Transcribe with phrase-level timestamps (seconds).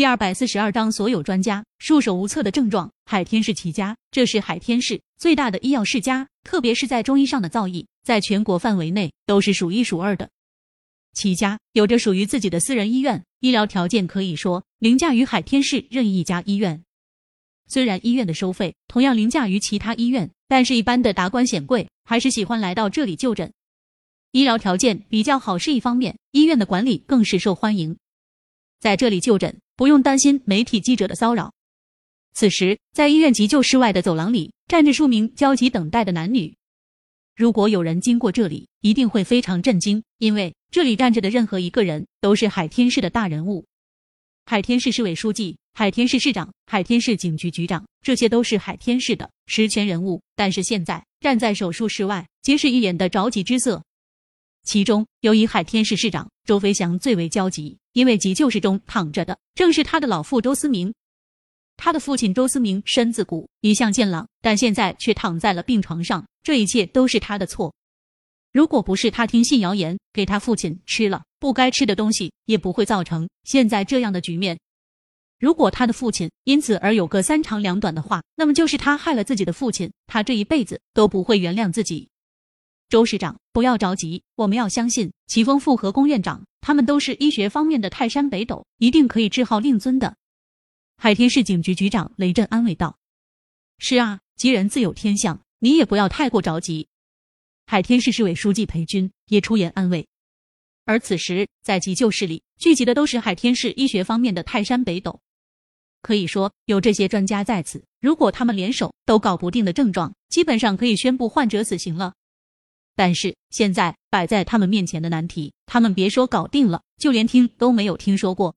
[0.00, 2.90] 第二百四十二章，所有专家束手无策的症状。
[3.04, 10.30] 海天市齐家，这是海天市最大的医药世家，特别是在中医上的造诣，在全国范围内都是数一数二的。
[11.12, 16.82] 齐家有着属于自己的私人医院，医疗条件可以说凌驾于海天市任意一家医院。
[17.68, 23.52] 虽然医院的收费同样凌驾于其他医院，但是一般的达官显贵还是喜欢来到这里就诊。
[24.32, 27.98] 医疗条件比较好是一方面，医院的管理更是受欢迎。
[28.80, 31.52] 在这里就诊不用担心媒体记者的骚扰。
[32.32, 36.56] 此时，在医院急救室外的走廊里站着数名焦急等待的男女。
[37.36, 43.66] 如果有人经过这里，一定会非常震惊，因为这里站着的任何一个人都是海天市的大人物。
[44.46, 50.22] 海天市市委书记、海天市市长、海天市警局局长，这些都是海天市的实权人物。
[50.34, 53.82] 但是现在站在手术室外，皆是一脸的着急之色。
[54.70, 60.94] 其中，有以海天市市长周飞翔最为焦急，因为急救室中躺着的正是他的老父周思明。
[61.76, 67.74] 他的父亲周思明身子骨一向健朗，但现在却躺在了病床上，这一切都是他的错。
[68.52, 74.56] 如果不是他听信谣言，给他父亲吃了不该吃的东西，也不会造成现在这样的局面。
[75.40, 82.08] 如果他的父亲因此而有个三长两短的话，那么就是他害了自己的父亲，他这一辈子都不会原谅自己。
[82.90, 90.16] 周市长，不要着急，我们要相信齐峰富和龚院长，他们都是医学方面的泰山北斗，一定可以治好令尊的。
[90.96, 92.98] 海天市警局局长雷震安慰道
[93.78, 96.88] ：“是啊，吉人自有天相，你也不要太过着急。”
[97.64, 100.08] 海天市市委书记裴军也出言安慰。
[100.84, 105.20] 而此时，在急救室里聚集的都是海天市医学方面的泰山北斗，
[106.02, 112.14] 可以说有这些专家在此，如果他们联手都搞不定的症状，基本上可以宣布患者死刑了。
[113.00, 118.54] 但是现在摆在他们面前的难题，他们别说搞定了，就连听都没有听说过。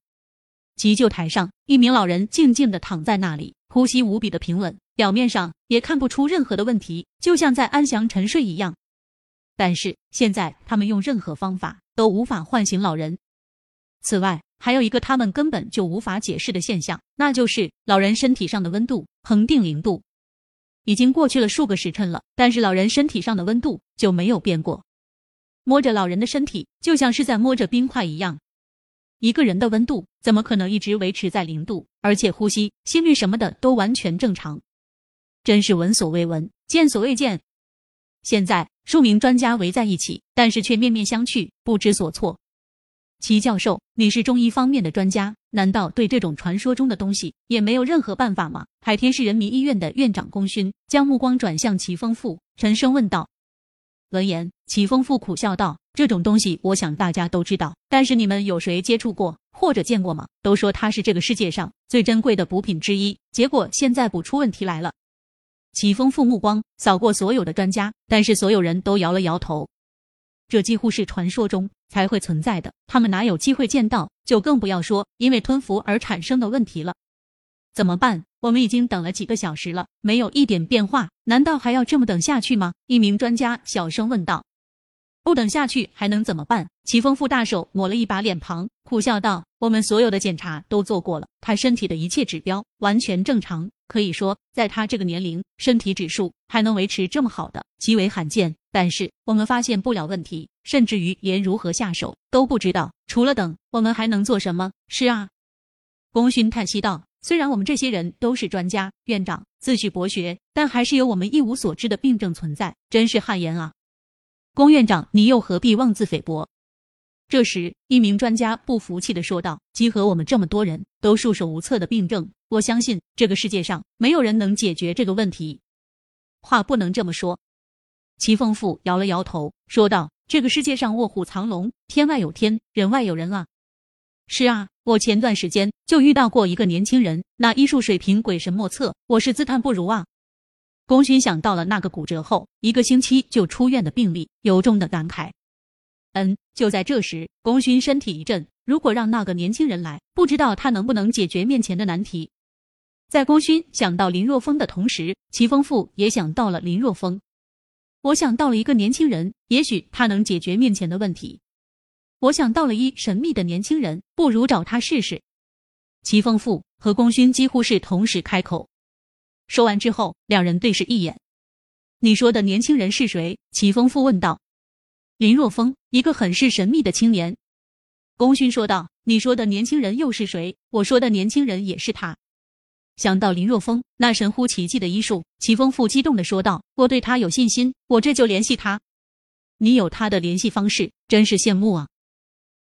[0.76, 8.76] 急救台上，一名老人静静的躺在那里，呼吸无比的平稳，表面上也看不出任何的问题，就像在安详沉睡一样。
[9.56, 13.16] 但是现在他们用任何方法都无法唤醒老人。
[14.02, 20.02] 此外，还有一个他们根本就无法解释的现象，那就是老人身体上的温度恒定零度。
[20.84, 24.84] 已经过去了数个时辰了，但是老人身体上的温度就没有变过。
[25.64, 28.38] 摸着老人的身体，就像是在摸着冰块一样。
[29.18, 31.86] 一个人的温度怎么可能一直维持在零度？
[32.02, 34.60] 而且呼吸、心率什么的都完全正常，
[35.42, 37.40] 真是闻所未闻、见所未见。
[38.22, 42.38] 现在数名专家围在一起，但是却面面相觑，不知所措。
[43.24, 48.66] 齐教授，你是中医方面的专家，难道对这种传说中的东西也没有任何办法吗？
[48.82, 53.26] 海天市人民医院的院长龚勋将目光转向齐丰富，沉声问道。
[54.10, 60.26] 闻言，齐丰富苦笑道：“这种东西，我想大家都知道，但是你们有谁接触过或者见过吗？
[60.42, 64.92] 都说它是这个世界上最珍贵的补品之一，结果现在补出问题来了。”
[65.72, 69.66] 齐丰富目光扫过所有的专家，但是所有人都摇了摇头。
[70.54, 74.12] 这几乎是传说中才会存在的，他们哪有机会见到？
[74.24, 76.94] 就更不要说因为吞服而产生的问题了。
[77.74, 78.24] 怎么办？
[78.38, 82.72] 我们已经等了几个小时了，没有一点变化，难道还要这么等下去吗？
[82.86, 84.44] 一名专家小声问道。
[85.24, 86.68] 不等下去还能怎么办？
[86.84, 98.54] 齐丰富大手抹了一把脸庞，苦笑道：“我们所有的检查都做过了，他身体的一切指标完全正常，可以说在他这个年龄，身体指数还能维持这么好的，极为罕见。
[98.74, 102.92] 但是我们发现不了问题，甚至于连如何下手都不知道。
[103.06, 104.72] 除了等，我们还能做什么？
[104.88, 105.28] 是啊。”
[106.10, 113.72] 功勋叹息道：“虽然我们这些人都是专家、院长，自诩博学，但还是有我们一无所知的病症存在，真是汗颜啊。”
[114.54, 116.48] 龚院长，你又何必妄自菲薄？
[117.28, 125.60] 这时，一名专家不服气的说道：“集合我们这么多人都束手无策的病症，我相信这个世界上没有人能解决这个问题。”
[126.42, 127.38] 话不能这么说。
[128.18, 133.46] 齐凤富摇了摇头，说道：“这个世界上卧虎藏龙，天外有天，人外有人啊。
[134.26, 140.06] 是啊，我前段时间就遇到过一个年轻人，那医术水平鬼神莫测，我是自叹不如啊。”
[140.86, 145.30] 功勋想到了那个骨折后一个星期就出院的病例，由衷的感慨。
[146.12, 152.30] 嗯，就在这时，功勋身体一震，如果让那个年轻人来，不知道他能不能解决面前的难题。
[153.08, 157.20] 在功勋想到林若风的同时，齐峰富也想到了林若风。
[158.04, 161.40] 我想到了一个年轻人，也许他能解决面前的问题。
[162.18, 165.22] 我想到了一神秘的年轻人，不如找他试试。
[166.02, 168.68] 齐丰富和龚勋几乎是同时开口。
[169.46, 171.18] 说完之后，两人对视一眼。
[172.00, 173.38] 你说的年轻人是谁？
[173.52, 174.38] 齐丰富问道。
[175.16, 177.34] 林若风，一个很是神秘的青年。
[178.18, 180.58] 功勋说道：“你说的年轻人又是谁？
[180.68, 182.18] 我说的年轻人也是他。”
[182.96, 188.80] 想到林若风那神乎其技的医术，齐风富激动的说道：“我对他有信心，我这就联系他。
[189.58, 191.88] 你有他的联系方式，真是羡慕啊。”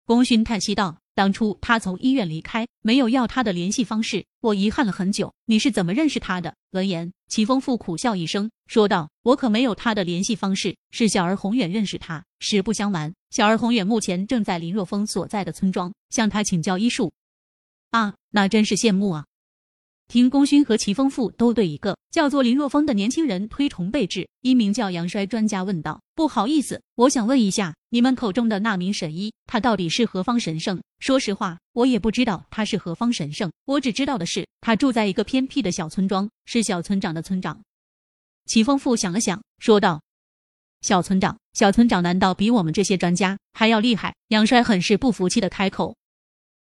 [0.06, 5.34] 功勋叹息道：“当初他从医院离开，没有要他的联系方式，我遗憾了很久。
[5.46, 12.24] 你是怎么认识他的？”闻言，齐风富苦笑一声，说道：“我可没有他的联系方式，是小儿宏远认识他。
[12.40, 17.12] 实不相瞒，小儿宏远目前正在林若风所在的村庄向他请教医术。
[17.92, 19.26] 啊，那真是羡慕啊。”
[20.12, 30.82] 听功勋和齐丰富都对一个叫做林若风的年轻人推崇备至，一名叫杨衰专家问道：“不好意思，我想问一下，你们口中的那名神医，他到底是何方神圣？
[31.00, 37.62] 说实话，我也不知道他是何方神圣，我只知道的是，他住在一个偏僻的小村庄，是小村长的村长。”
[38.48, 40.02] 齐丰富想了想，说道
[40.84, 45.96] ：“小村长，小村长难道比我们这些专家还要厉害？”杨衰很是不服气的开口：“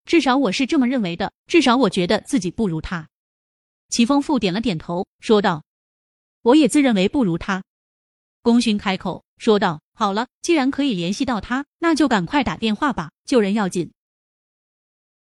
[0.04, 3.08] 至少我是这么认为的，至少我觉得自己不如他。”
[3.90, 5.64] 齐丰富点了点头，说道
[6.42, 7.64] ：“我也自认为不如他。”
[8.40, 13.90] 功勋开口说道：“好了，既然可以联系到他，那就赶快打电话吧，救人要紧。”